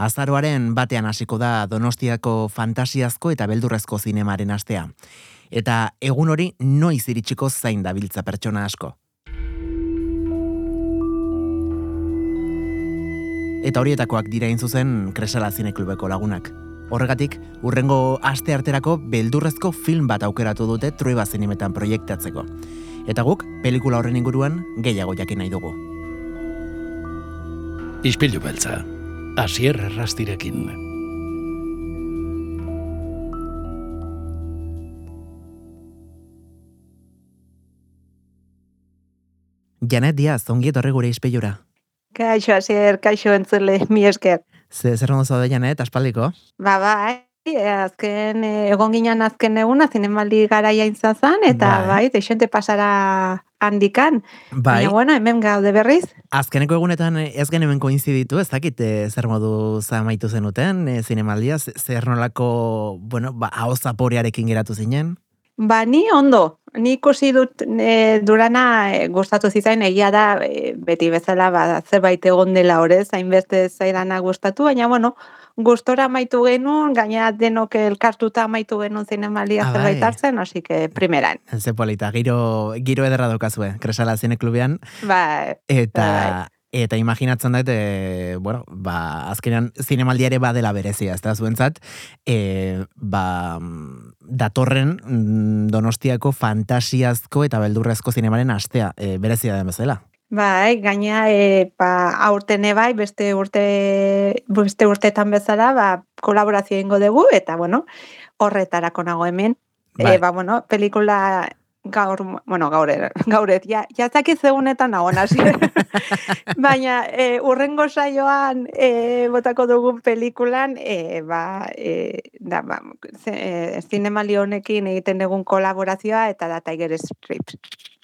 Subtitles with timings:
[0.00, 4.86] Azaroaren batean hasiko da Donostiako fantasiazko eta beldurrezko zinemaren astea.
[5.50, 8.94] Eta egun hori noiz iritsiko zain dabiltza pertsona asko.
[13.60, 16.48] Eta horietakoak dira zuzen Kresala Zineklubeko lagunak.
[16.90, 22.46] Horregatik, urrengo aste arterako beldurrezko film bat aukeratu dute Trueba Zinemetan proiektatzeko.
[23.06, 25.74] Eta guk, pelikula horren inguruan, gehiago jakin nahi dugu.
[28.02, 28.80] Ispilu beltza,
[29.36, 30.66] asier errastirekin.
[39.90, 41.56] Janet Diaz, ongiet horre gure ispilura.
[42.14, 44.42] Kaixo, asier, kaixo entzule, mi esker.
[44.70, 46.30] Ze, zer ondo zaude Janet, aspaldiko?
[46.58, 52.48] Ba, bai, azken, eh, egon ginen azken eguna, zinemaldi garaia izan eta bai, bai deixente
[52.48, 54.22] pasara handikan.
[54.50, 54.60] Bai.
[54.62, 56.04] Baina, bueno, hemen gaude berriz.
[56.30, 61.58] Azkeneko egunetan ez gen hemen koinziditu, ez dakit eh, zer modu zamaitu zenuten, e, zinemaldia,
[61.58, 65.18] zer nolako, bueno, ba, hau zaporearekin geratu zinen?
[65.60, 66.60] Ba, ni ondo.
[66.78, 68.62] Ni ikusi dut e, durana
[68.94, 70.38] e, gustatu zizain egia da
[70.86, 75.16] beti bezala ba, zerbait egon dela horrez, hainbeste zaidana gustatu, baina bueno,
[75.56, 80.06] gustora amaitu genuen, gaina denok elkartuta amaitu genuen zinemalia ah, zerbait bai.
[80.08, 81.38] hartzen, hasi que primeran.
[81.58, 84.78] Ze polita, giro, giro ederra dokazue, kresala zineklubian.
[85.08, 91.34] Ba, eta, ba, eta imaginatzen dut, e, bueno, ba, azkenean zinemaldiare badela berezia, ez da
[91.34, 91.80] zuentzat,
[92.26, 93.58] e, ba,
[94.20, 100.00] datorren mm, donostiako fantasiazko eta beldurrezko zinemaren astea, e, berezia den bezala.
[100.30, 107.24] Bai, gaina e, ba, aurten bai, beste urte beste urteetan bezala, ba, kolaborazio ingo dugu,
[107.32, 107.84] eta bueno,
[108.38, 109.56] horretarako nago hemen.
[109.98, 110.18] E, bai.
[110.18, 111.48] ba, bueno, pelikula
[111.82, 112.90] gaur, bueno, gaur,
[113.26, 114.08] gaur ja, ja
[114.40, 115.38] zegunetan nago nasi.
[116.56, 122.80] Baina, e, urrengo saioan e, botako dugun pelikulan, e, ba, e, da, ba,
[123.26, 123.80] e,
[124.38, 127.58] honekin egiten dugun kolaborazioa, eta da Tiger Strips.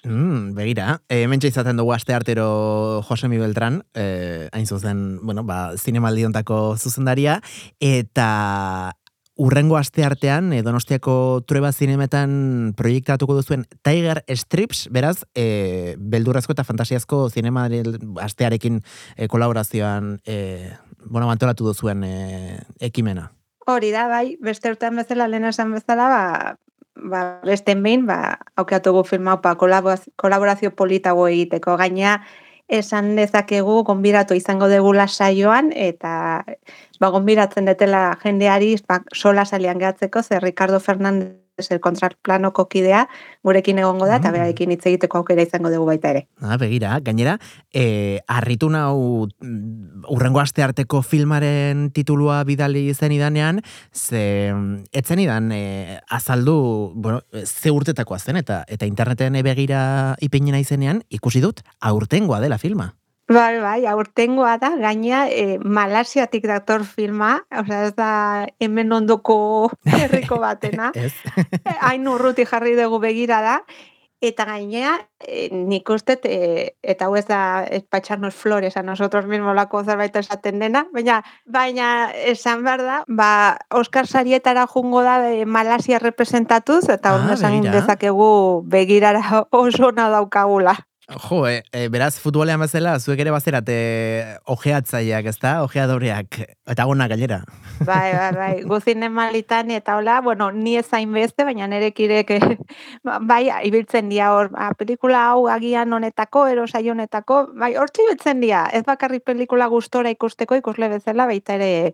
[0.07, 6.23] Mm, begira, hemen izaten dugu aste artero Josemi Beltran, e, hain zuzen, bueno, ba, zinemaldi
[6.25, 7.41] ontako zuzendaria,
[7.83, 8.93] eta
[9.35, 16.63] urrengo aste artean, e, donostiako trueba zinemetan proiektatuko duzuen Tiger Strips, beraz, e, beldurrazko eta
[16.63, 17.67] fantasiazko zinema
[18.23, 18.81] astearekin
[19.15, 20.71] e, kolaborazioan, e,
[21.05, 23.33] bueno, mantolatu duzuen e, ekimena.
[23.67, 26.55] Hori da, bai, beste urtean bezala, lehen esan bezala, ba,
[27.03, 31.77] ba, besten behin, ba, aukeatugu firma pa, kolaborazio politago egiteko.
[31.77, 32.21] Gaina,
[32.67, 36.43] esan dezakegu, gonbiratu izango dugu saioan eta
[36.99, 43.07] ba, gonbiratzen detela jendeari ba, sola salian gehatzeko, zer Ricardo Fernández el kontrakplanoko kidea,
[43.43, 44.37] gurekin egongo da, eta mm.
[44.37, 46.27] berarekin hitz egiteko aukera izango dugu baita ere.
[46.41, 47.37] Ah, begira, gainera,
[47.73, 53.63] e, arritu nau mm, urrengo aste arteko filmaren titulua bidali zen idanean,
[53.93, 54.53] ze
[54.91, 56.57] etzen idan e, azaldu,
[56.95, 62.93] bueno, ze urtetakoa zen, eta eta interneten begira ipinina izenean, ikusi dut, aurtengoa dela filma.
[63.27, 68.11] Bai, bai, aurtengoa da, gaina e, Malasiatik dator filma, osea ez da
[68.63, 69.35] hemen ondoko
[69.99, 70.93] herriko batena.
[71.81, 73.57] Hain urruti jarri dugu begira da,
[74.23, 79.53] eta gainea, e, nik uste, e, eta hau ez da espatxarnos flores a nosotros mismo
[79.53, 83.31] lako zerbait esaten dena, baina, baina esan behar da, ba,
[83.69, 90.86] Oskar Sarietara jungo da e, Malasia representatuz, eta ah, dezakegu begirara oso nadaukagula.
[91.07, 93.75] Jo, e, beraz, futbolean bezala, zuek ere bazerate
[94.51, 95.53] ojeatzaileak, ez da?
[95.63, 97.37] Ojeadoreak, eta gona gailera.
[97.87, 102.35] Bai, bai, bai, guzin emalitan, eta hola, bueno, ni ezain beste, baina nire kirek,
[103.23, 108.43] bai, ibiltzen dia hor, a, ah, pelikula hau agian honetako, erosai honetako, bai, hor ibiltzen
[108.43, 111.93] dia, ez bakarri pelikula gustora ikusteko, ikusle bezala, baita ere,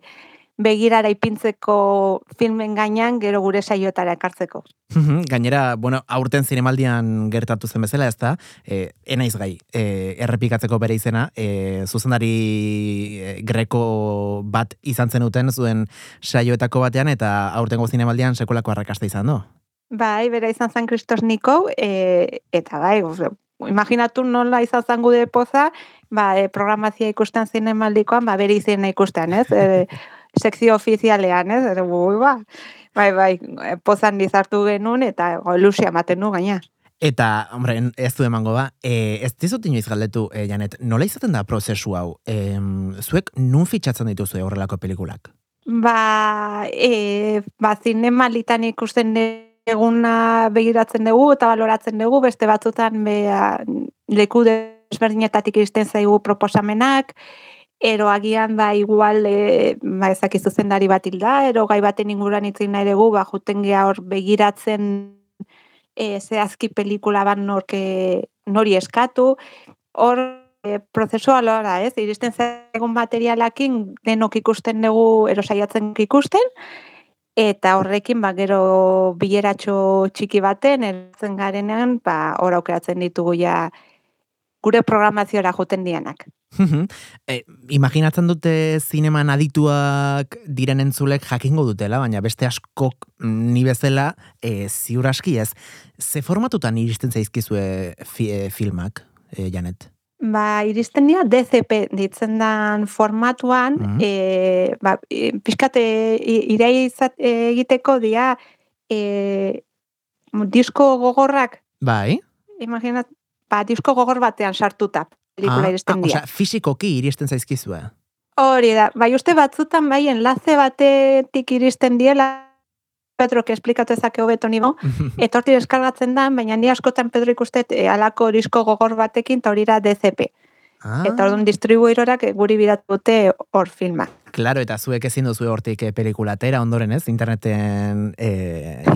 [0.56, 4.62] begirara ipintzeko filmen gainean gero gure saioetara ekartzeko.
[5.30, 10.94] Gainera, bueno, aurten zinemaldian gertatu zen bezala, ez da, e, enaiz gai, e, errepikatzeko bere
[10.94, 15.86] izena, e, zuzendari greko bat izan zenuten zuen
[16.22, 19.40] saioetako batean, eta aurtengo zinemaldian sekolako arrakasta izan du.
[19.90, 23.00] Bai, bera izan zen Kristos Niko, e, eta bai,
[23.68, 25.70] imaginatu nola izan zen gude poza,
[26.10, 29.46] ba, e, programazia ikusten zinemaldikoan, ba, bere izena ikusten, ez?
[29.50, 29.86] E,
[30.40, 31.64] sekzio ofizialean, ez?
[31.76, 31.82] Eh?
[31.82, 32.38] Ui, ba.
[32.94, 33.32] Bai, bai,
[33.82, 36.60] pozan dizartu genuen eta ilusia ematen du gaina.
[37.02, 41.34] Eta, hombre, ez du emango ba, e, ez dizut inoiz galdetu, e, Janet, nola izaten
[41.34, 42.14] da prozesu hau?
[42.24, 42.54] E,
[43.02, 45.32] zuek nun fitxatzen dituzu horrelako pelikulak?
[45.66, 49.12] Ba, e, ba zinemalitan ikusten
[49.66, 50.14] eguna
[50.54, 53.18] begiratzen dugu eta baloratzen dugu, beste batzutan be,
[54.12, 57.14] leku desberdinetatik izten zaigu proposamenak,
[57.84, 62.72] ero agian ba igual e, ba ezakizu zendari bat hilda, ero gai baten inguruan itzin
[62.72, 64.86] nahi dugu, ba juten hor begiratzen
[65.94, 69.36] e, zehazki pelikula bat norke nori eskatu,
[69.92, 70.18] hor
[70.64, 71.92] e, prozesua lora, ez?
[72.00, 76.48] Iristen zaigun materialakin denok ikusten dugu erosaiatzen ikusten,
[77.36, 83.68] eta horrekin ba gero bileratxo txiki baten ertzen garenean ba hor aukeratzen ditugu ja
[84.62, 86.24] gure programaziora joten dianak.
[87.30, 87.40] E,
[87.74, 94.12] imaginatzen dute zineman adituak diren entzulek jakingo dutela, baina beste askok ni bezala
[94.42, 95.52] e, ziur aski ez.
[96.00, 99.04] Ze formatutan iristen zaizkizue fi, e, filmak,
[99.36, 99.90] e, Janet?
[100.24, 104.78] Ba, iristen dira DCP ditzen dan formatuan, mm -hmm.
[104.80, 105.82] ba, e, pixkate
[106.22, 108.36] irei egiteko dia
[108.88, 109.60] e,
[110.32, 111.62] disko gogorrak.
[111.80, 112.20] Bai.
[112.60, 113.06] Imaginat,
[113.50, 116.22] ba, disko gogor batean sartuta pelikula ah, iristen dira.
[116.22, 117.82] Osea, fizikoki iristen zaizkizue.
[118.40, 122.32] Hori da, bai uste batzutan bai enlace batetik iristen diela
[123.16, 124.74] Pedro, que esplikatu ezake hobeto nigo,
[125.26, 129.64] etorti deskargatzen da, baina ni askotan Pedro ikustet e, alako disko gogor batekin, eta hori
[129.68, 130.32] da DCP.
[130.82, 131.04] Ah.
[131.06, 133.18] Eta orduan distribuirorak guri bidatu dute
[133.52, 134.08] hor filma.
[134.34, 137.04] Claro, eta zuek ezin duzu hortik eh, pelikulatera ondoren, ez?
[137.10, 138.30] Interneten e,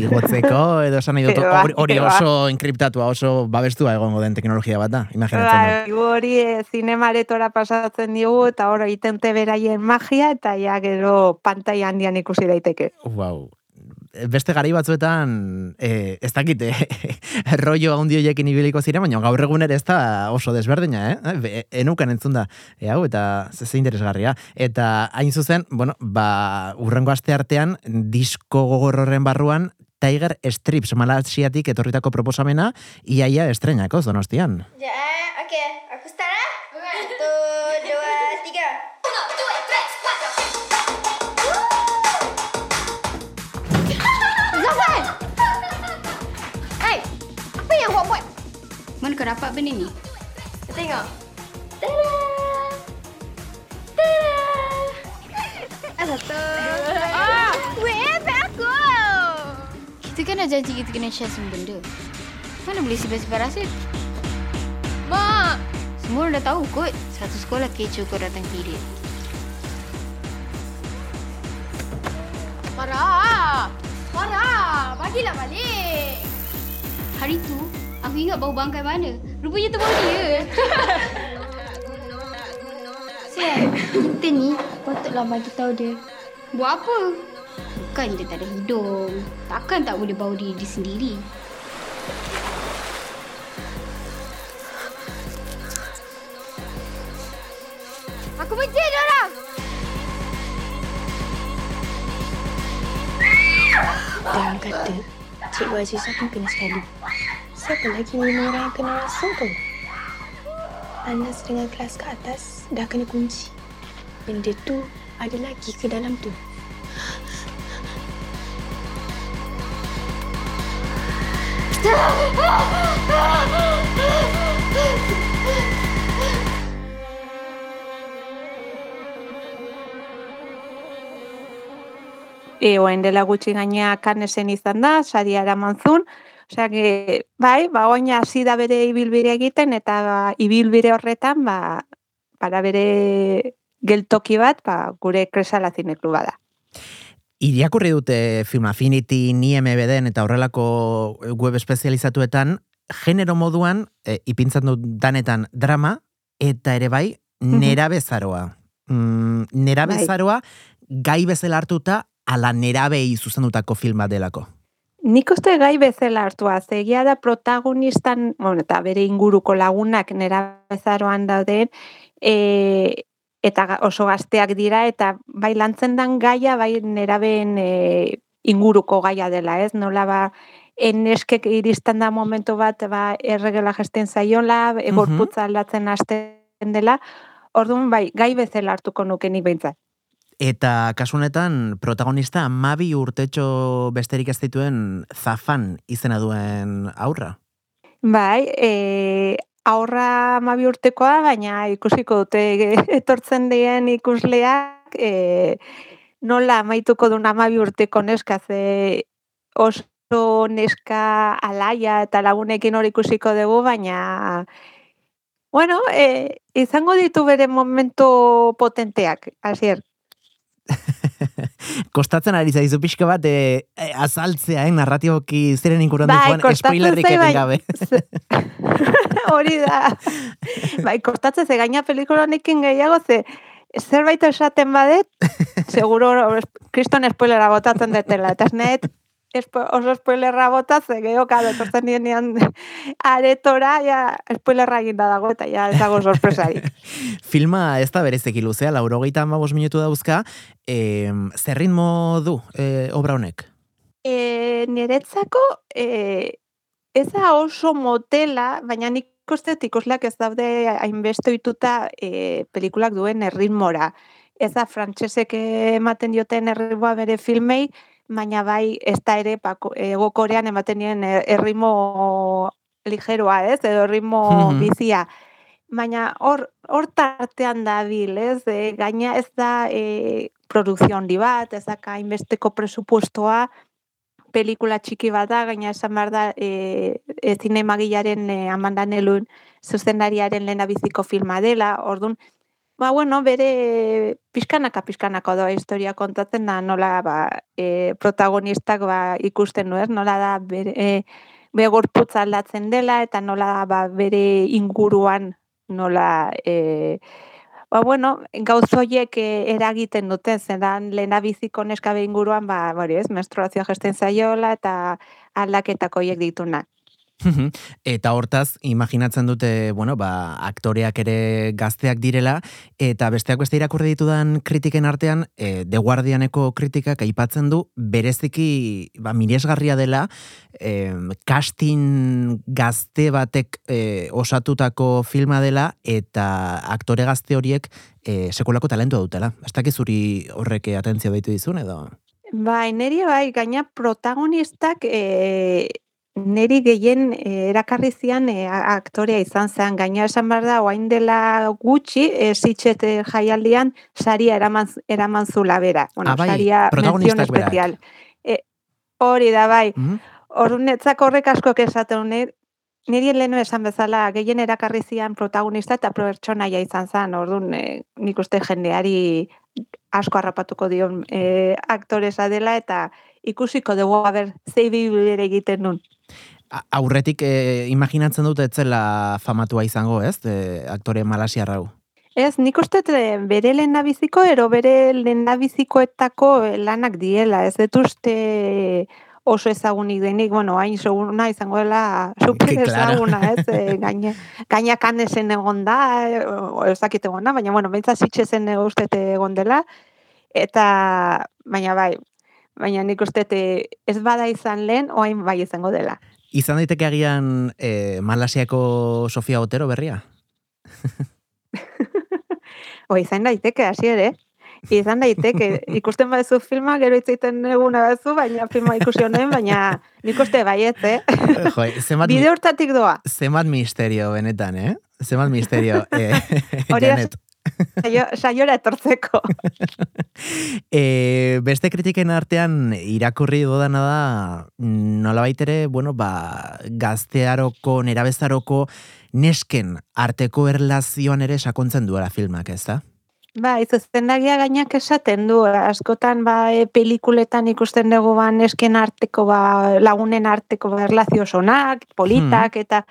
[0.02, 1.38] igotzeko, edo esan nahi dut,
[1.82, 6.00] hori oso enkriptatua, oso babestua egongo den teknologia bat da, imaginatzen dut.
[6.08, 12.18] hori e, zinemaretora pasatzen digu, eta hori itente beraien magia, eta ja gero pantai handian
[12.18, 12.90] ikusi daiteke.
[13.06, 13.46] Wow,
[14.26, 16.72] beste garai batzuetan, e, ez dakit, e,
[17.62, 21.34] rollo handi hoiekin ibiliko ziren, baina gaur egun ere ez da oso desberdina, eh?
[21.44, 22.48] E, enukan entzun da,
[22.80, 23.22] e, hau, eta
[23.52, 24.34] ze, interesgarria.
[24.54, 32.12] Eta hain zuzen, bueno, ba, urrengo aste artean, disko gogorroren barruan, Tiger Strips Malasiatik etorritako
[32.14, 32.72] proposamena,
[33.04, 34.60] iaia estrenako donostian.
[34.78, 34.94] Ja,
[35.42, 35.98] oke, okay.
[35.98, 36.44] akustara?
[36.78, 37.28] 1, 2,
[37.82, 37.98] 3,
[38.46, 38.68] 4.
[39.10, 40.77] 1, 2, 3, 4.
[49.08, 49.88] Mana kau dapat benda ni?
[50.68, 51.06] Kau tengok.
[51.80, 52.12] Tada!
[55.96, 56.12] Tada!
[56.12, 56.36] Satu.
[57.16, 57.52] Oh!
[57.80, 58.68] Weh, eh, aku!
[60.12, 61.80] Kita kan dah janji kita kena share semua benda.
[62.68, 63.64] Mana boleh sebar-sebar rasa?
[65.08, 65.56] Mak!
[66.04, 66.92] Semua orang dah tahu kot.
[67.16, 68.82] Satu sekolah kecoh kau datang period.
[72.76, 73.72] Farah!
[74.12, 75.00] Farah!
[75.00, 76.20] Bagilah balik!
[77.24, 77.56] Hari tu,
[78.06, 79.10] Aku ingat bau bangkai mana.
[79.42, 80.46] Rupanya tu bau dia.
[83.34, 83.58] Siap,
[83.90, 84.54] kita ni
[84.86, 85.92] patutlah bagi tahu dia.
[86.54, 86.98] Buat apa?
[87.90, 89.10] Bukan dia tak ada hidung.
[89.50, 91.14] Takkan tak boleh bau diri dia sendiri.
[98.38, 99.30] Aku benci dia orang.
[104.28, 104.94] Jangan kata
[105.50, 106.97] Cikgu Azizah pun kena sekali
[107.68, 109.48] siapa lagi lima orang yang kena rasa tu?
[111.04, 113.52] Anas dengan kelas ke atas dah kena kunci.
[114.24, 114.80] Benda tu
[115.20, 116.32] ada lagi ke dalam tu.
[132.64, 136.08] E, oen dela gutxi gainea kanesen izan da, sari araman zun,
[136.50, 141.84] Osea, que, bai, ba, oina hasi da bere ibilbire egiten, eta ba, ibilbire horretan, ba,
[142.40, 146.38] para bere geltoki bat, ba, gure kresala zineklu bada.
[147.38, 152.58] Iriakurri dute Film Affinity, ni MBDen eta horrelako web espezializatuetan,
[153.04, 155.98] genero moduan, e, ipintzen dut danetan drama,
[156.40, 157.06] eta ere bai,
[157.44, 158.56] nera bezaroa.
[158.88, 160.00] Mm, nera bai.
[160.00, 160.40] bezaroa,
[160.88, 164.48] gai bezala hartuta, ala nera behi zuzendutako filma delako.
[165.08, 171.24] Nik uste gai bezala hartua, zegia da protagonistan, bueno, eta bere inguruko lagunak nera bezaroan
[171.30, 171.70] dauden,
[172.20, 173.04] e,
[173.40, 177.70] eta oso gazteak dira, eta bai lantzen dan gaia, bai neraben e,
[178.44, 179.72] inguruko gaia dela, ez?
[179.72, 180.20] Nola ba,
[180.76, 187.00] eneskek iristen da momentu bat, ba, erregela gesten zaiola, egorputza aldatzen hasten dela,
[187.56, 189.80] orduan bai, gai bezala hartuko nuke nik behintzat.
[190.38, 197.32] Eta kasunetan protagonista mabi urtetxo besterik ez dituen zafan izena duen aurra.
[198.06, 202.44] Bai, e, aurra mabi urtekoa, baina ikusiko dute
[203.00, 205.58] etortzen dien ikusleak e,
[206.22, 208.62] nola amaituko duen amabi urteko neska ze
[209.58, 214.46] oso neska alaia eta lagunekin hori ikusiko dugu, baina
[215.50, 219.82] Bueno, eh, izango ditu bere momento potenteak, hasier.
[221.96, 223.34] Kostatzen ari zaizu pixka bat e,
[223.76, 227.32] e, azaltzea, eh, narratiboki ziren inkuran Bai, spoilerrik zait, egin bai.
[227.34, 227.60] gabe.
[229.34, 229.92] Hori da.
[230.84, 233.24] Bai, kostatzen ze gaina pelikula honekin gehiago ze
[233.76, 235.08] zerbait esaten badet,
[235.76, 236.38] seguro
[236.72, 238.32] kriston spoilera botatzen detela.
[238.32, 238.80] Eta ez
[239.34, 242.32] espo, oso spoilerra botatzen, gehiago, kado, etortzen nienean
[243.12, 244.00] aretora, ja,
[244.40, 246.68] spoilerra eginda dago, eta ja, ez dago sorpresarik.
[247.32, 250.22] Filma ez da berezeki luzea, laurogeita amabos minutu dauzka,
[250.66, 253.44] e, zer ritmo du e, obra honek?
[254.04, 255.44] E, niretzako,
[255.74, 256.38] e,
[256.96, 262.96] ez da oso motela, baina nik uste dut ikusleak ez daude hainbeste ohituta e, pelikulak
[262.96, 263.92] duen erritmora.
[264.40, 267.66] Ez da frantsesek ematen dioten erritmoa bere filmei,
[268.08, 272.50] baina bai ez da ere pako, ego korean ematen dien er- erritmo
[272.88, 273.60] ligeroa, ez?
[273.64, 274.60] Edo erritmo Mhm.
[274.60, 275.06] bizia.
[275.70, 278.42] Baina hor hor tartean dabil, ez?
[278.46, 283.50] E, gaina ez da e, produkzio handi bat, ez da hainbesteko presupuestoa,
[284.32, 289.26] pelikula txiki bat da, gaina esan behar da e, e, zinemagilaren e, Amanda Nelun
[289.62, 292.16] zuzendariaren lehenabiziko filma dela, orduan,
[292.78, 297.16] ba, bueno, bere pixkanaka pixkanako doa historia kontatzen da, nola ba,
[297.56, 301.02] e, protagonistak ba, ikusten nuen, nola da bere, e,
[301.52, 304.22] bere gorputza aldatzen dela, eta nola da ba, bere
[304.60, 305.34] inguruan
[305.68, 306.98] nola e,
[307.70, 313.10] Ba, bueno, gauz horiek eh, eragiten dute, zedan lehenabiziko neska behin inguruan, ba, hori ez,
[313.12, 314.72] menstruazioa gesten zaiola eta
[315.36, 316.64] aldaketak horiek ditunak.
[317.84, 322.38] Eta hortaz, imaginatzen dute, bueno, ba, aktoreak ere gazteak direla,
[322.78, 329.14] eta besteak beste irakurri ditudan kritiken artean, e, The Guardianeko kritikak aipatzen du, bereziki, ba,
[329.18, 330.06] miresgarria dela,
[330.60, 330.94] e,
[331.26, 333.80] casting gazte batek e,
[334.12, 336.28] osatutako filma dela, eta
[336.70, 337.66] aktore gazte horiek
[338.04, 339.32] e, sekulako talentua dutela.
[339.44, 339.98] Ez dakiz zuri
[340.34, 341.88] horrek atentzio deitu dizun, edo?
[342.28, 345.68] Bai, neri bai, gaina protagonistak e,
[346.26, 349.76] neri gehien e, erakarri zian e, aktorea izan zen.
[349.76, 355.58] Gaina esan behar da, oain dela gutxi, e, zitxet e, jaialdian, saria eraman, eraman zula
[355.58, 355.88] bera.
[355.94, 357.20] Bueno, Ah, bai, saria berak.
[357.20, 357.78] especial.
[358.24, 358.42] E,
[358.98, 359.72] hori da, bai.
[359.76, 359.98] Mhm.
[360.28, 362.10] Orduan netzako horrek askok esaten
[362.88, 367.14] niri lehenu esan bezala gehien erakarri zian protagonista eta pertsonaia izan zen.
[367.14, 369.28] Orduan e, nik uste jendeari
[369.92, 372.90] asko harrapatuko dion e, aktoresa dela eta
[373.22, 374.68] ikusiko dugu aber zei
[375.18, 375.80] egiten nun.
[376.70, 380.18] Aurretik e, imaginatzen dut etzela famatua izango, ez?
[380.24, 381.68] E, aktore malasiarra hau.
[382.18, 387.44] Ez, nik uste eh, bere lehendabiziko ero bere lehendabizikoetako eh, lanak diela.
[387.46, 388.88] Ez dut uste
[389.28, 392.72] oso ezagunik denik, bueno, hain seguna izango dela super Claro.
[392.72, 393.44] ezaguna, ez?
[393.46, 394.14] E, gaine,
[394.50, 395.78] gaina kanesen egon da,
[396.08, 399.62] e, o ez dakit egon da, baina, bueno, bentsa zitxezen uste dut egon dela,
[400.34, 400.64] eta,
[401.44, 401.92] baina bai,
[402.58, 406.00] baina nik uste ez bada izan lehen, oain bai izango dela.
[406.32, 410.02] Izan daiteke agian e, Malasiako Sofia Otero berria?
[412.88, 414.06] O izan daiteke, hasi ere.
[414.72, 419.58] Izan daiteke, ikusten baduzu filma, gero itzaiten eguna baduzu, baina filma ikusi honen, baina
[420.08, 420.96] nik uste baiet, eh?
[421.54, 422.96] jo, zenbat, Bide hortatik doa.
[423.06, 424.74] zenbat misterio benetan, eh?
[425.04, 425.84] Zenbat misterio.
[425.92, 426.08] E,
[426.72, 427.18] Hori da Janet.
[427.82, 429.22] Saio, saiora etortzeko.
[430.74, 434.00] E, beste kritiken artean irakurri dudana da
[434.58, 438.64] nola baitere, bueno, ba, gaztearoko, nerabezaroko
[439.14, 442.80] nesken arteko erlazioan ere sakontzen duela filmak, ez da?
[443.38, 449.40] Ba, izuzendagia gainak esaten du, askotan ba, e, pelikuletan ikusten dugu ba, nesken arteko, ba,
[449.78, 452.82] lagunen arteko ba, erlazio sonak, politak, eta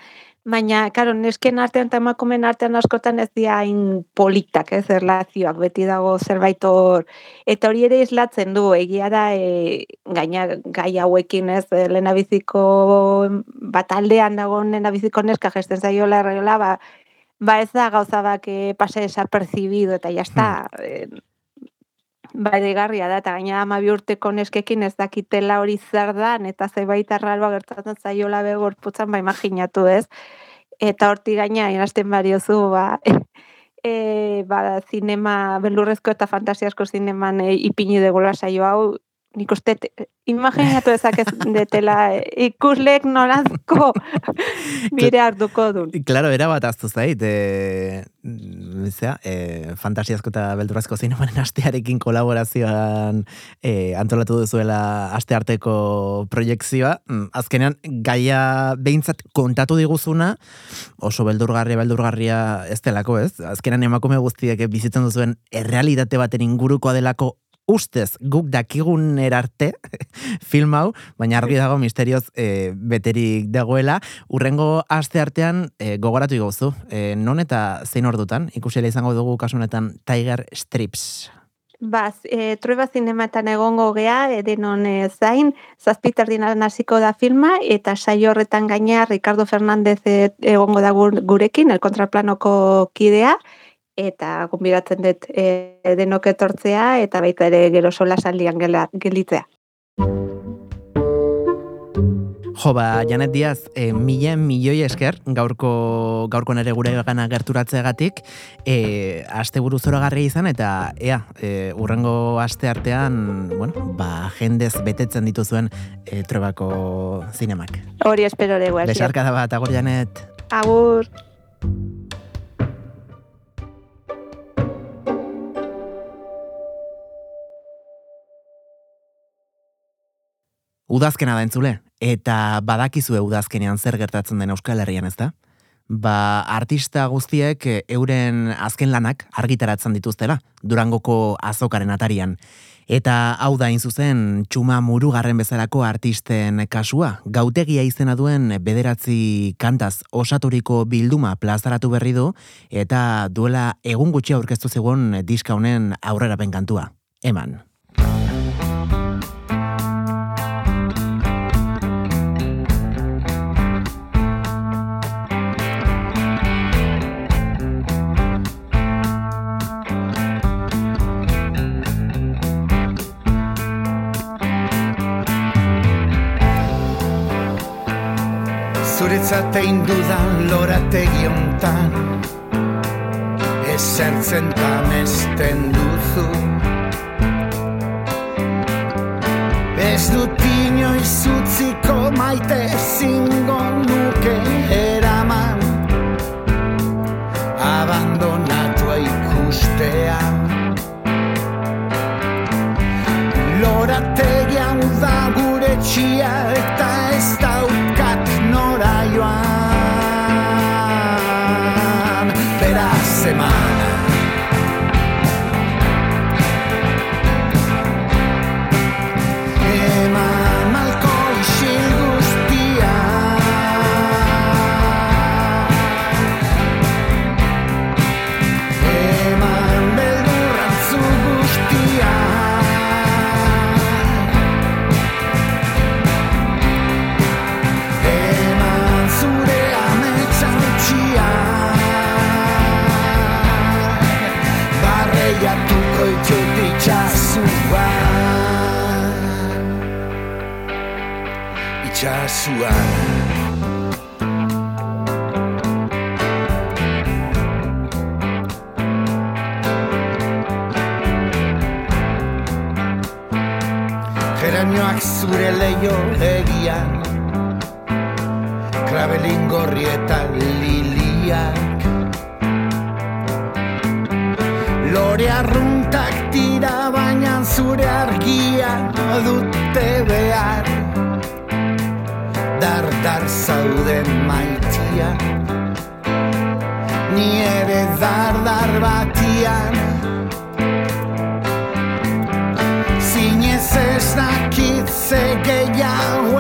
[0.47, 5.87] baina, karo, nesken artean eta emakumen artean askotan ez dira hain politak, ez, erlazioak, beti
[5.89, 7.03] dago zerbait hor,
[7.45, 9.83] eta hori ere islatzen du, egia da, e,
[10.19, 10.47] gaina
[10.79, 12.63] gai hauekin, ez, e, lehenabiziko
[13.75, 16.71] bataldean dagoen lehenabiziko neska gesten zaiola erreola, ba,
[17.39, 20.69] ba ez da gauza bak eh, pase desapercibido eta ya está.
[20.77, 21.26] Hmm.
[22.37, 27.09] Ba, egarria da, eta gaina amabi urteko neskekin ez dakitela hori zer dan, eta zerbait
[27.15, 30.03] arraroa gertatzen zaiola begorputzan, ba, imaginatu ez.
[30.77, 32.99] Eta horti gaina, irazten bariozu, ba,
[33.91, 38.81] e, ba, zinema, belurrezko eta fantasiasko zineman e, ipini degula saio hau,
[39.37, 39.77] nik uste,
[40.27, 41.97] imaginatu ezak ez detela
[42.47, 43.91] ikuslek nolazko
[44.97, 45.85] bire hartuko du.
[46.07, 48.03] Claro, era bat aztu zait, e,
[48.91, 53.23] zera, e, fantasiazko eta beldurazko zinemaren astearekin kolaborazioan
[53.61, 54.81] e, antolatu duzuela
[55.17, 56.97] astearteko proiektzioa.
[57.07, 58.41] Mm, azkenean, gaia
[58.81, 60.33] behintzat kontatu diguzuna,
[60.97, 62.39] oso beldurgarria, beldurgarria
[62.73, 63.37] ez delako ez.
[63.39, 67.35] Azkenean emakume guztiek bizitzen duzuen errealitate baten ingurukoa delako
[67.67, 69.73] ustez guk dakigun erarte
[70.51, 73.99] film hau, baina argi dago misterioz e, beterik dagoela.
[74.27, 79.95] Urrengo aste artean e, gogoratu iguzu, e, non eta zein ordutan, ikusela izango dugu kasunetan
[80.07, 81.29] Tiger Strips.
[81.79, 86.25] Baz, e, trueba zinematan egongo gea, edenon e, zain, zazpiter
[86.63, 92.89] hasiko da filma, eta saio horretan gaina Ricardo Fernández e, egongo da gurekin, el kontraplanoko
[92.93, 93.37] kidea,
[93.97, 95.47] eta gonbidatzen dut e,
[95.97, 99.47] denok etortzea eta baita ere gero sola saldian gelitzea.
[102.57, 108.23] Jo, ba, Janet Diaz, e, milen milioi esker, gaurko, gaurko nere gure gana gerturatzeagatik,
[108.65, 115.69] e, aste buru izan, eta ea, e, urrengo aste artean, bueno, ba, jendez betetzen dituzuen
[116.07, 117.77] e, trebako zinemak.
[118.05, 118.81] Hori espero dugu.
[118.87, 120.09] Besarka da bat, agur, Janet.
[120.49, 121.05] Agur.
[130.87, 135.33] Udazkena da entzule, eta badakizue udazkenean zer gertatzen den Euskal Herrian ez da?
[135.87, 142.37] Ba, artista guztiek eh, euren azken lanak argitaratzen dituztela, durangoko azokaren atarian.
[142.87, 150.85] Eta hau da zuzen txuma murugarren bezalako artisten kasua, gautegia izena duen bederatzi kantaz osaturiko
[150.85, 152.31] bilduma plazaratu berri du,
[152.71, 156.91] eta duela egun gutxi aurkeztu zegoen diska honen aurrera kantua.
[157.23, 157.66] Eman.
[179.17, 181.91] Zuretzat egin dudan lorategi ontan
[183.73, 186.25] Esertzen tamesten duzu.
[189.77, 194.35] Ez dut inoiz utziko maite zingo nuke
[194.77, 195.61] eraman.
[197.73, 200.21] Abandonatua ikustea
[203.61, 206.33] Lorategi hau da gure txia
[252.27, 252.87] Itxasuan
[264.41, 266.91] Geranioak zure leio egian
[268.89, 271.87] Krabelin gorri eta liliak.
[274.91, 278.75] Lore arruntak tira baina zure argia
[279.23, 280.56] dute behar
[283.57, 285.15] Dar-dar zauden maitia.
[287.15, 289.75] Ni ere dar-dar batian.
[292.99, 296.39] Zinez ez dakit ze gehiago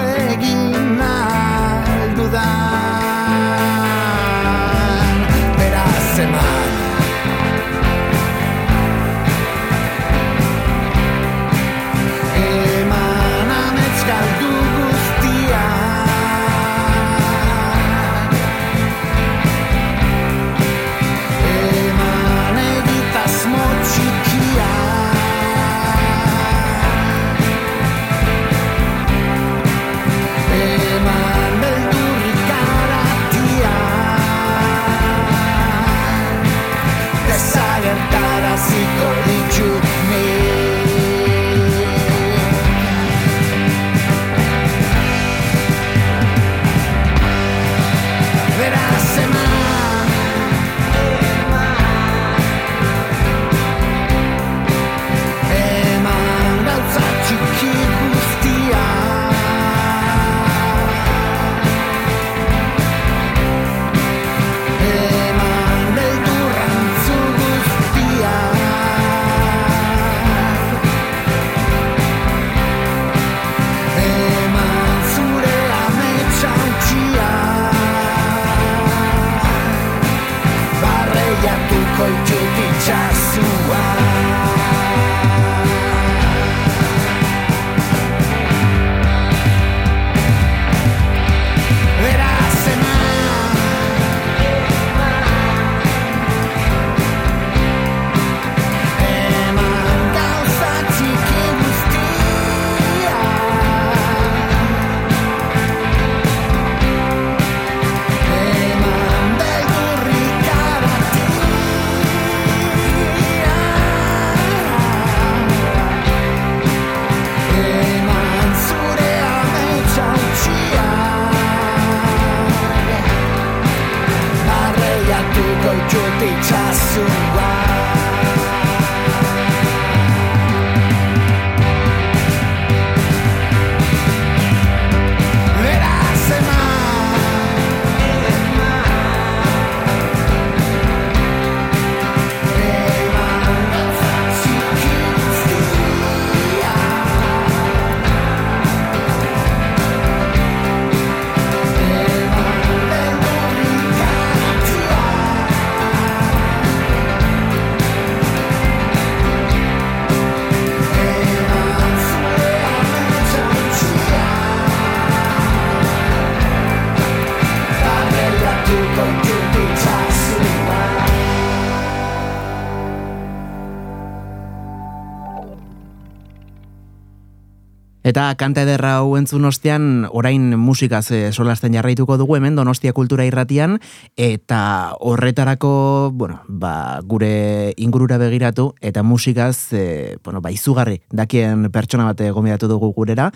[178.07, 183.25] Eta kanta ederra hau entzun ostean, orain musikaz e, solasten jarraituko dugu hemen Donostia Kultura
[183.27, 183.81] Irratian,
[184.15, 184.59] eta
[185.03, 185.71] horretarako,
[186.15, 192.71] bueno, ba, gure ingurura begiratu, eta musikaz, e, bueno, ba, izugarri, dakien pertsona bate gomidatu
[192.71, 193.27] dugu gurera.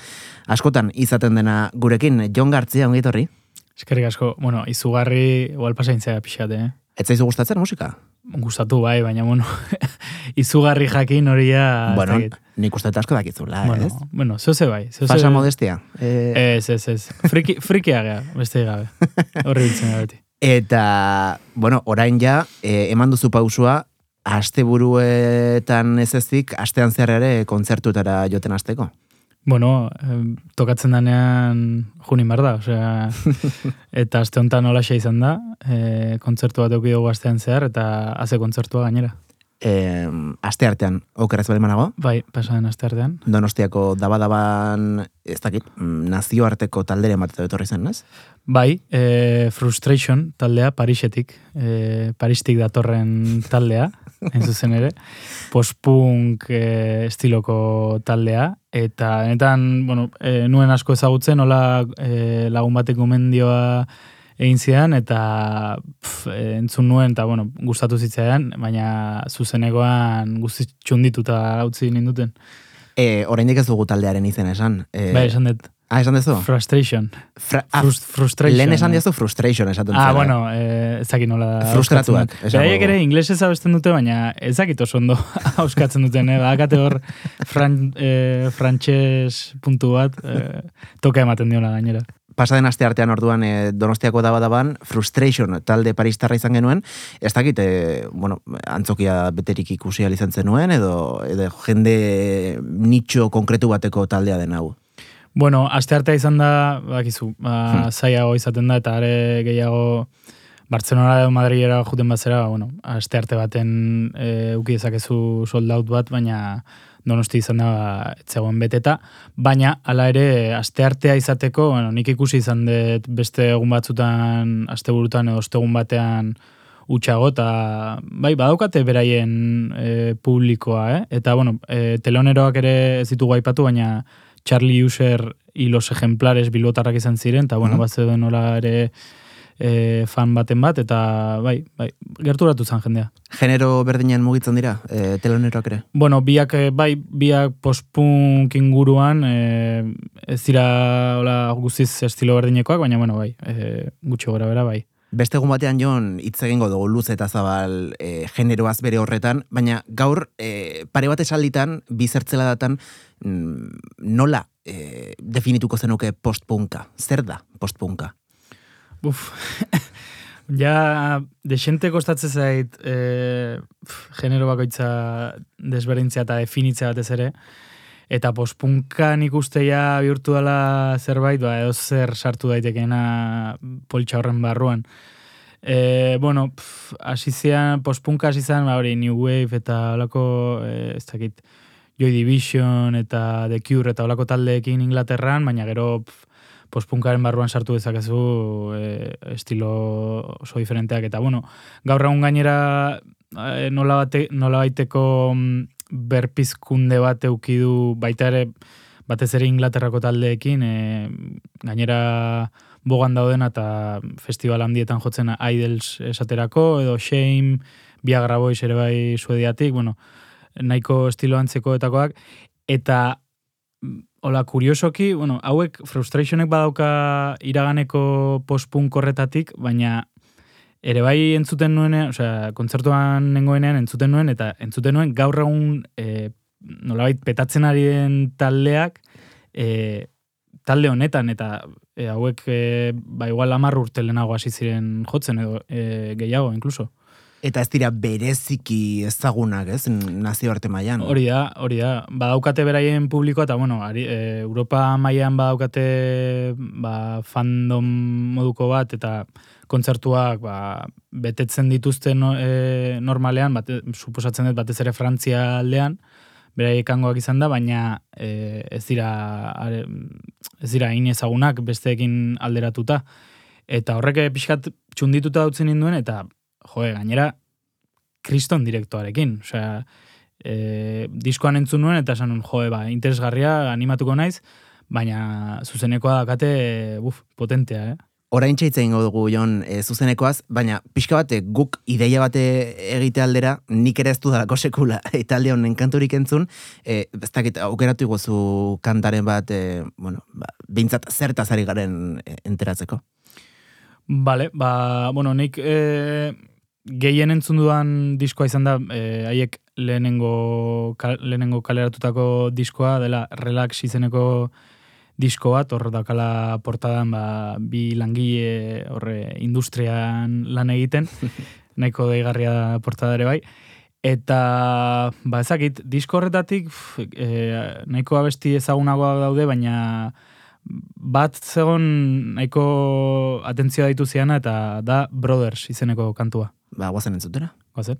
[0.47, 3.27] Askotan, izaten dena gurekin, Jon Gartzia, ongi etorri?
[3.75, 6.71] Eskerrik asko, bueno, izugarri, igual pasaintzea pixate, eh?
[6.97, 7.93] Ez zaizu gustatzen musika?
[8.41, 9.45] Gustatu bai, baina, bueno,
[10.41, 11.93] izugarri jakin hori ja...
[11.95, 12.19] Bueno,
[12.62, 13.93] nik uste asko dakizula, bueno, ez?
[14.12, 14.89] bueno, zoze bai.
[14.91, 15.80] Zoze, Fasa modestia.
[15.99, 17.10] Eh, Ez, ez, ez.
[17.32, 18.89] Friki, frikia gea, beste gabe.
[19.45, 20.19] Horri biltzen beti.
[20.41, 23.86] Eta, bueno, orain ja, e, eman duzu pausua,
[24.25, 28.89] asteburuetan ez ezik, astean zehar ere kontzertutara joten hasteko.
[29.45, 29.89] Bueno,
[30.56, 31.62] tokatzen danean
[32.06, 33.10] junin behar da, osea,
[34.04, 35.34] eta aste honetan holaxe izan da,
[35.65, 37.84] e, kontzertu bat eukidugu astean zehar, eta
[38.21, 39.15] haze kontzertua gainera.
[39.62, 40.08] E,
[40.41, 43.19] aste artean, okeraz bali manago, Bai, pasaden aste artean.
[43.30, 48.04] Donostiako daba-daban, ez dakit, mm, nazioarteko taldere ematetu etorri zen, ez?
[48.45, 53.91] Bai, e, Frustration taldea, Parisetik, e, Paristik datorren taldea,
[54.31, 54.91] hain zuzen ere,
[55.51, 56.62] post-punk e,
[57.07, 61.62] estiloko taldea, eta netan, bueno, e, nuen asko ezagutzen, hola
[61.97, 63.62] e, lagun batek gomendioa
[64.41, 65.21] egin zidan, eta
[65.81, 66.29] pf,
[66.62, 72.34] entzun nuen, eta bueno, gustatu zitzaidan, baina zuzenekoan guzti txundituta utzi ninduten.
[72.97, 74.84] E, oraindik ez dugu taldearen izena esan.
[74.93, 76.38] E, bai, esan dut, Ah, esan dezu?
[76.39, 77.10] Frustration.
[77.36, 78.56] Fra, ah, Frust, frustration.
[78.58, 78.95] lehen esan eh.
[78.95, 80.13] diazu frustration esaten Ah, zara.
[80.15, 81.49] bueno, eh, ez dakit nola...
[81.73, 85.17] Frustratuak, Beraiek ere inglesez abesten dute, baina ez dakit oso ondo
[85.65, 86.39] auskatzen duten, eh?
[86.39, 87.01] Bakate hor
[87.45, 90.63] fran, eh, frantxez puntu bat eh,
[91.04, 92.06] toka ematen diola gainera.
[92.36, 96.82] pasaden aste artean orduan e, Donostiako daba-daban Frustration talde paristarra izan genuen,
[97.19, 103.69] ez dakit, e, bueno, antzokia beterik ikusi ahal izan zenuen, edo, edo jende nitxo konkretu
[103.75, 104.71] bateko taldea den hau.
[105.34, 110.08] Bueno, aste artea izan da, bakizu, ba, zaiago izaten da, eta are gehiago
[110.72, 116.63] Bartzenora edo Madrilera juten bazera, bueno, aste arte baten e, uki dezakezu soldaut bat, baina
[117.08, 118.98] donosti izan da ba, etzegoen beteta,
[119.36, 125.32] baina hala ere aste artea izateko, bueno, nik ikusi izan dut beste egun batzutan, asteburutan
[125.32, 126.34] edo ostegun batean
[126.91, 127.48] utxago, eta
[128.04, 129.32] bai, badaukate beraien
[129.76, 129.91] e,
[130.24, 131.04] publikoa, eh?
[131.20, 134.04] Eta, bueno, e, teleoneroak ere ez ditugu aipatu, baina
[134.45, 137.80] Charlie User y los ejemplares bilbotarrak izan ziren, eta, bueno, Mhm.
[137.82, 138.91] bat zeuden nola ere
[139.63, 141.91] e, fan baten bat, eta, bai, bai,
[142.23, 143.12] gerturatu zen jendea.
[143.30, 145.84] Genero berdinen mugitzen dira, e, teloneroak ere.
[145.93, 149.93] Bueno, biak, eh, bai, biak post-punk inguruan, e,
[150.25, 154.86] ez dira, hola, guztiz estilo berdinekoak, baina, bueno, bai, e, gutxi gora bera, bai.
[155.12, 159.84] Beste egun batean jon hitz egingo dugu luz eta zabal e, generoaz bere horretan, baina
[159.89, 166.88] gaur e, pare bat esalditan, bi zertzela datan, mm, nola e, definituko zenuke postpunka?
[166.97, 168.12] Zer da postpunka?
[169.05, 169.31] Uf,
[170.62, 174.89] ja, desente kostatzen zait e, pf, genero bakoitza
[175.57, 177.31] desberdintzea eta definitzea batez ere,
[178.12, 183.57] eta postpunkan ikuste ja bihurtu dela zerbait, ba, edo zer sartu daitekeena
[183.89, 184.86] poltsa horren barruan.
[185.62, 190.23] E, bueno, pf, hasi zian, postpunka hasi zian, ba, hori, New Wave eta olako,
[190.65, 191.41] e, ez dakit,
[192.01, 196.23] Joy Division eta The Cure eta olako taldeekin Inglaterran, baina gero pf,
[196.73, 198.21] postpunkaren barruan sartu dezakezu
[198.73, 198.85] e,
[199.35, 199.69] estilo
[200.41, 201.05] oso diferenteak.
[201.05, 201.43] Eta bueno,
[201.85, 202.55] gaur egun gainera
[202.97, 205.03] e, nola, bate, nola baiteko
[205.35, 208.47] mm, berpizkunde bat eukidu baita ere
[209.11, 210.73] batez ere Inglaterrako taldeekin e,
[211.61, 212.49] gainera
[212.81, 213.67] bogan daudena eta
[214.17, 217.59] festival handietan jotzen Idols esaterako edo Shame,
[218.01, 219.97] Viagra Boys ere bai suediatik, bueno,
[220.59, 222.15] nahiko estilo antzekoetakoak
[222.67, 223.01] eta
[224.23, 226.87] Hola, kuriosoki, bueno, hauek frustrationek badauka
[227.41, 230.03] iraganeko postpunk horretatik, baina
[230.85, 236.29] ere bai entzuten nuen, osea, kontzertuan nengoenean entzuten nuen, eta entzuten nuen gaur egun e,
[236.61, 239.01] nolabait petatzen ari den taldeak
[239.53, 240.05] e,
[240.69, 241.63] talde honetan, eta
[241.97, 242.61] e, hauek e,
[242.93, 246.91] ba igual amar urte lehenago hasi ziren jotzen edo e, gehiago, inkluso.
[247.41, 251.01] Eta ez dira bereziki ezagunak, ez, nazioarte mailan.
[251.01, 252.04] Hori da, hori da.
[252.06, 255.86] Badaukate beraien publikoa, eta bueno, ari, e, Europa mailan badaukate
[256.84, 256.93] ba,
[257.25, 257.88] fandom
[258.36, 259.23] moduko bat, eta
[259.71, 260.58] kontzertuak ba,
[261.10, 265.97] betetzen dituzte no, e, normalean, bate, suposatzen dut batez ere Frantzia aldean,
[266.56, 269.86] beraiek izan da, baina e, ez dira are,
[270.62, 273.01] ez dira hain ezagunak besteekin alderatuta.
[273.65, 276.25] Eta horrek pixkat txundituta dutzen ninduen, eta
[276.69, 277.32] joe, gainera,
[278.21, 279.39] kriston direktoarekin.
[279.41, 279.82] Osea,
[280.43, 284.39] e, diskoan entzun nuen, eta esan joe, ba, interesgarria, animatuko naiz,
[284.91, 286.54] baina zuzenekoa dakate,
[287.04, 288.00] buf, potentea, eh?
[288.32, 292.43] Orain txaitzen ingo dugu, Jon, e, zuzenekoaz, baina pixka bate guk ideia bate
[292.95, 296.45] egite aldera, nik ere ez dudalako sekula, eta alde honen kanturik entzun,
[296.86, 298.38] e, ez dakit, aukeratu iguzu
[298.88, 303.02] kantaren bat, e, bueno, ba, bintzat zertaz ari garen e, enteratzeko.
[304.08, 306.32] Bale, ba, bueno, nik e,
[306.86, 313.84] gehien entzun dudan diskoa izan da, e, haiek lehenengo, kal, lehenengo kaleratutako diskoa, dela relax
[313.86, 314.52] izeneko
[315.22, 317.24] disko bat, hor dakala portadan ba,
[317.60, 321.10] bi langile horre industrian lan egiten,
[321.82, 323.39] nahiko deigarria da portada ere bai.
[324.02, 327.28] Eta, ba, ezakit, disko horretatik pf, e,
[327.86, 329.76] nahiko abesti ezagunagoak daude, baina
[330.65, 331.86] bat zegon
[332.38, 332.63] nahiko
[333.50, 336.50] atentzioa ditu ziana eta da Brothers izeneko kantua.
[336.77, 337.51] Hva var sendestudiet?
[337.75, 337.99] Hva sier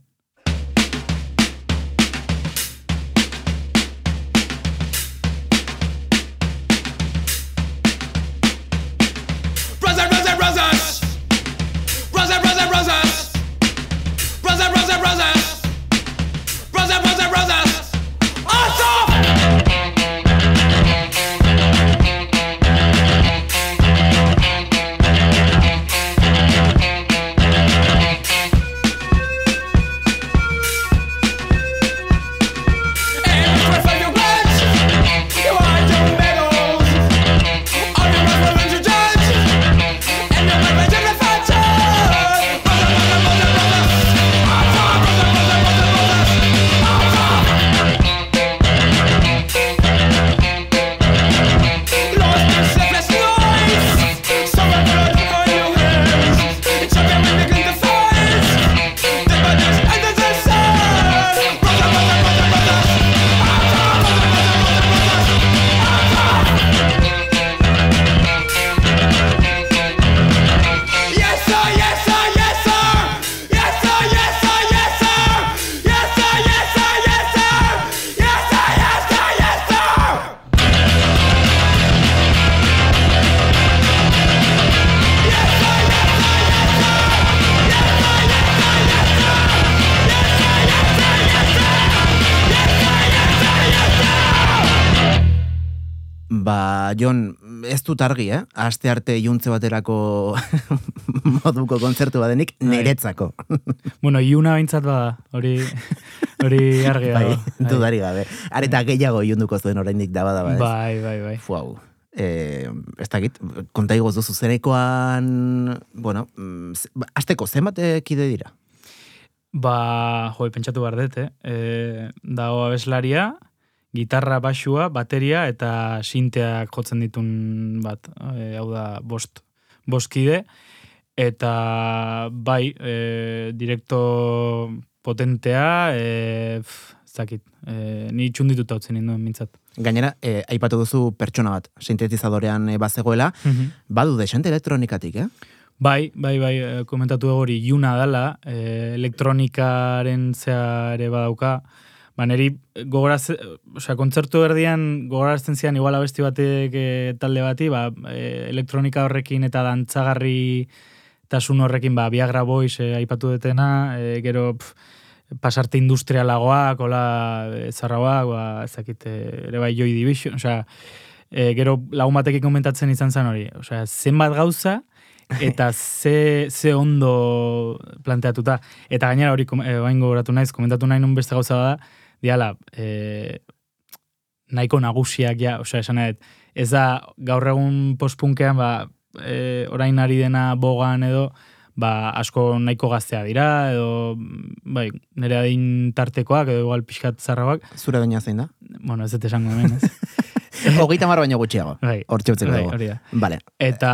[98.02, 98.42] dut argi, eh?
[98.58, 100.36] Aste arte juntze baterako
[101.44, 103.32] moduko kontzertu badenik, niretzako.
[104.02, 105.60] Bueno, iuna behintzat bada, hori,
[106.42, 107.36] hori argi bai,
[107.70, 108.26] dudari gabe.
[108.50, 110.60] Areta gehiago junduko zuen oraindik da bada, ba, ez?
[110.60, 111.36] Bai, bai, bai.
[111.38, 111.78] Fuau.
[112.18, 112.68] Eh,
[113.00, 113.38] ez dakit,
[113.72, 118.52] konta igoz duzu zenekoan, bueno, mm, asteko zenbat eh, kide dira?
[119.54, 121.30] Ba, jo, pentsatu behar dut, eh?
[121.44, 123.34] E, dago abeslaria,
[123.96, 129.44] gitarra, basua, bateria eta sinteak jotzen ditun bat, e, hau da, bost,
[129.88, 130.46] bostkide.
[131.20, 134.02] Eta bai, e, direkto
[135.04, 139.52] potentea, e, pf, ez dakit, e, ni txundituta utzen ninduen mintzat.
[139.80, 143.32] Gainera, eh, aipatu duzu pertsona bat, sintetizadorean eh, bazegoela,
[143.88, 145.28] badu desente elektronikatik, eh?
[145.80, 151.62] Bai, bai, bai, eh, komentatu hori juna dala, e, elektronikaren zea ere badauka,
[152.18, 152.50] ba, neri
[152.92, 153.32] gogoraz,
[153.76, 156.88] osea, kontzertu erdian gogorazten zian igual abesti batek e,
[157.20, 160.68] talde bati, ba, e, elektronika horrekin eta dantzagarri
[161.32, 164.74] tasun horrekin, ba, Viagra Boys e, aipatu detena, e, gero pf,
[165.40, 167.06] pasarte industrialagoak, hola,
[167.56, 169.16] e, zarrauak, ba, ezakit, e,
[169.48, 170.66] ere bai Joy Division, osea,
[171.32, 174.82] e, gero lagun batekin komentatzen izan zen hori, osea, zenbat gauza,
[175.48, 178.60] eta ze, ze ondo planteatuta.
[178.90, 181.78] Eta gainera hori kom- eh, orain gogoratu naiz, komentatu nahi nun beste gauza bada,
[182.22, 183.40] diala, eh,
[184.52, 186.20] nahiko nagusiak ja, osea, esan dut,
[186.56, 188.72] ez da gaur egun postpunkean, ba,
[189.24, 191.30] eh, orain ari dena bogan edo,
[191.80, 194.18] ba, asko nahiko gaztea dira, edo,
[194.66, 197.64] bai, nire adin tartekoak, edo igual pixkat zarrabak.
[197.80, 198.50] Zure doina zein da?
[198.82, 199.88] Bueno, ez dut esango hemen, ez?
[200.82, 201.78] Hogeita mar baino gutxiago.
[201.82, 202.74] Bai, Hor txautzeko bai, dago.
[202.76, 202.98] hori da.
[203.24, 203.40] Vale.
[203.60, 203.92] Eta...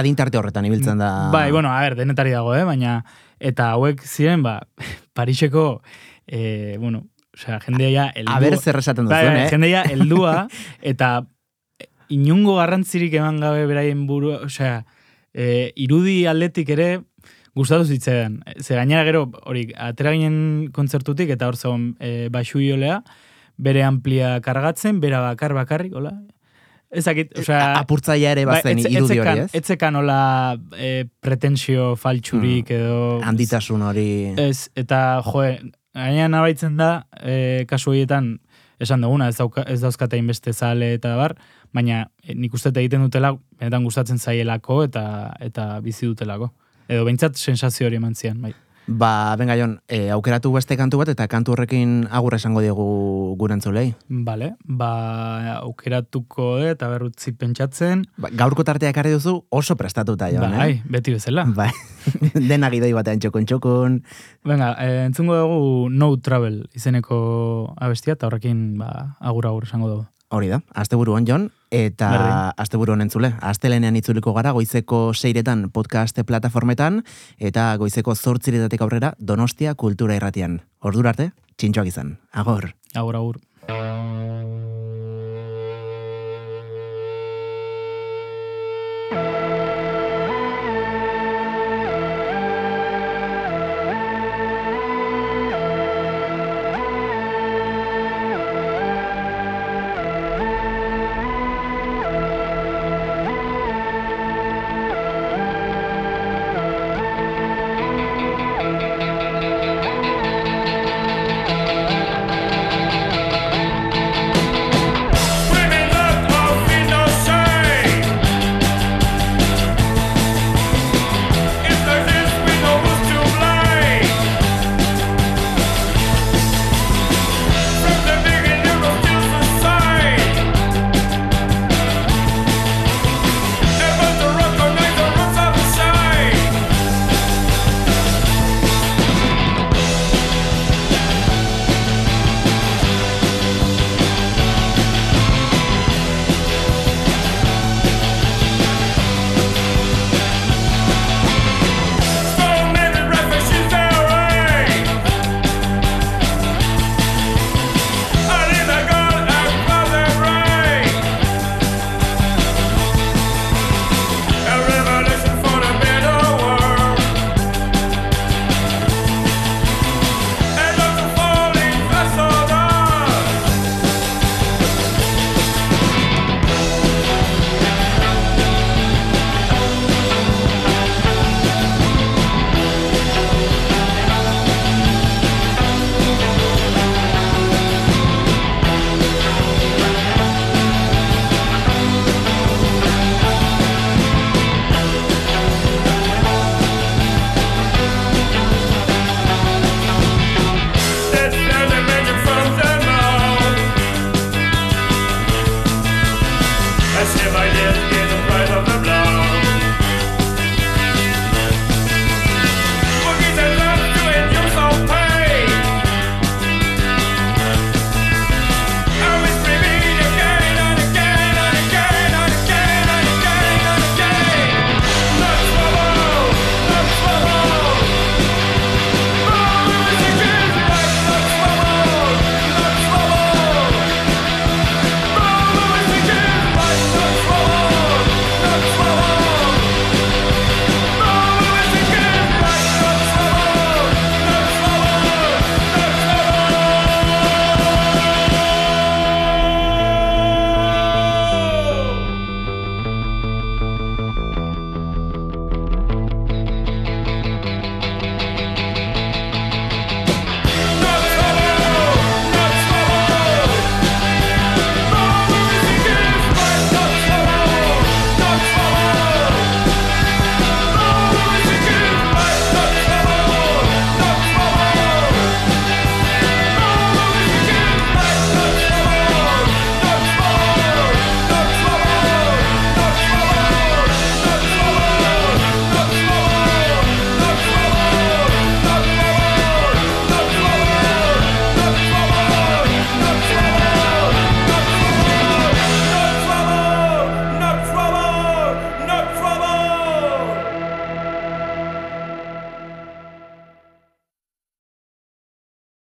[0.00, 1.10] Adintarte horretan ibiltzen da...
[1.32, 2.64] Bai, bueno, a ber, denetari dago, eh?
[2.68, 3.00] baina,
[3.40, 4.58] eta hauek ziren, ba,
[5.16, 5.66] Pariseko,
[6.26, 8.36] eh, bueno, osea, jendea ja heldua.
[8.36, 9.50] A ber zer esaten Bai, duzuen, bai, eh?
[9.54, 10.34] Jendea heldua,
[10.92, 11.10] eta
[12.10, 14.82] inungo garrantzirik eman gabe beraien buru, osea,
[15.32, 16.90] e, irudi aldetik ere
[17.54, 18.40] gustatu zitzaidan.
[18.60, 22.60] Ze gainera gero, hori, atera ginen kontzertutik, eta hor zegoen e, baxu
[23.60, 26.14] bere amplia kargatzen, bera bakar bakarrik, hola,
[26.90, 27.76] Ezakit, osea...
[27.78, 29.50] Apurtzaia ere bazen Bai, etze- irudi hori, ez?
[29.54, 30.20] Etzekan hola
[30.74, 33.20] e, pretensio faltsurik edo...
[33.22, 34.06] Handitasun hori...
[34.34, 35.52] Ez, eta, joe,
[35.94, 36.90] gaina nabaitzen da,
[37.22, 38.32] e, kasu horietan,
[38.82, 41.36] esan duguna, ez, dauka, ez dauzkate inbeste zale eta bar,
[41.76, 45.04] baina e, nik uste egiten dutela, benetan gustatzen zaielako eta
[45.46, 46.50] eta bizi dutelako.
[46.90, 48.50] Edo behintzat sensazio hori eman zian, bai.
[48.86, 53.54] Ba, benga jon, e, aukeratu beste kantu bat eta kantu horrekin agur esango diegu gure
[53.54, 53.94] entzulei.
[54.08, 54.90] Bale, ba,
[55.60, 58.04] aukeratuko dut, eta berrutzi pentsatzen.
[58.18, 60.82] Ba, gaurko tartea ekarri duzu oso prestatuta, jon, bai, eh?
[60.90, 61.44] beti bezala.
[61.46, 61.70] Bai,
[62.50, 63.98] dena gidoi batean txokon txokon.
[64.48, 70.08] Venga, e, entzungo dugu No Travel izeneko abestia, eta horrekin ba, agur-agur esango dugu.
[70.30, 72.34] Hori da, asteburu on jon, eta Berdin.
[72.62, 73.32] asteburu honen entzule.
[73.42, 77.02] Astelenean itzuliko gara goizeko seiretan podcast plataformetan,
[77.38, 80.60] eta goizeko zortziretatik aurrera Donostia Kultura Irratian.
[80.86, 82.18] Ordura arte, txintxoak izan.
[82.30, 82.70] Agor.
[82.94, 83.40] Agur-agur.
[83.66, 84.29] As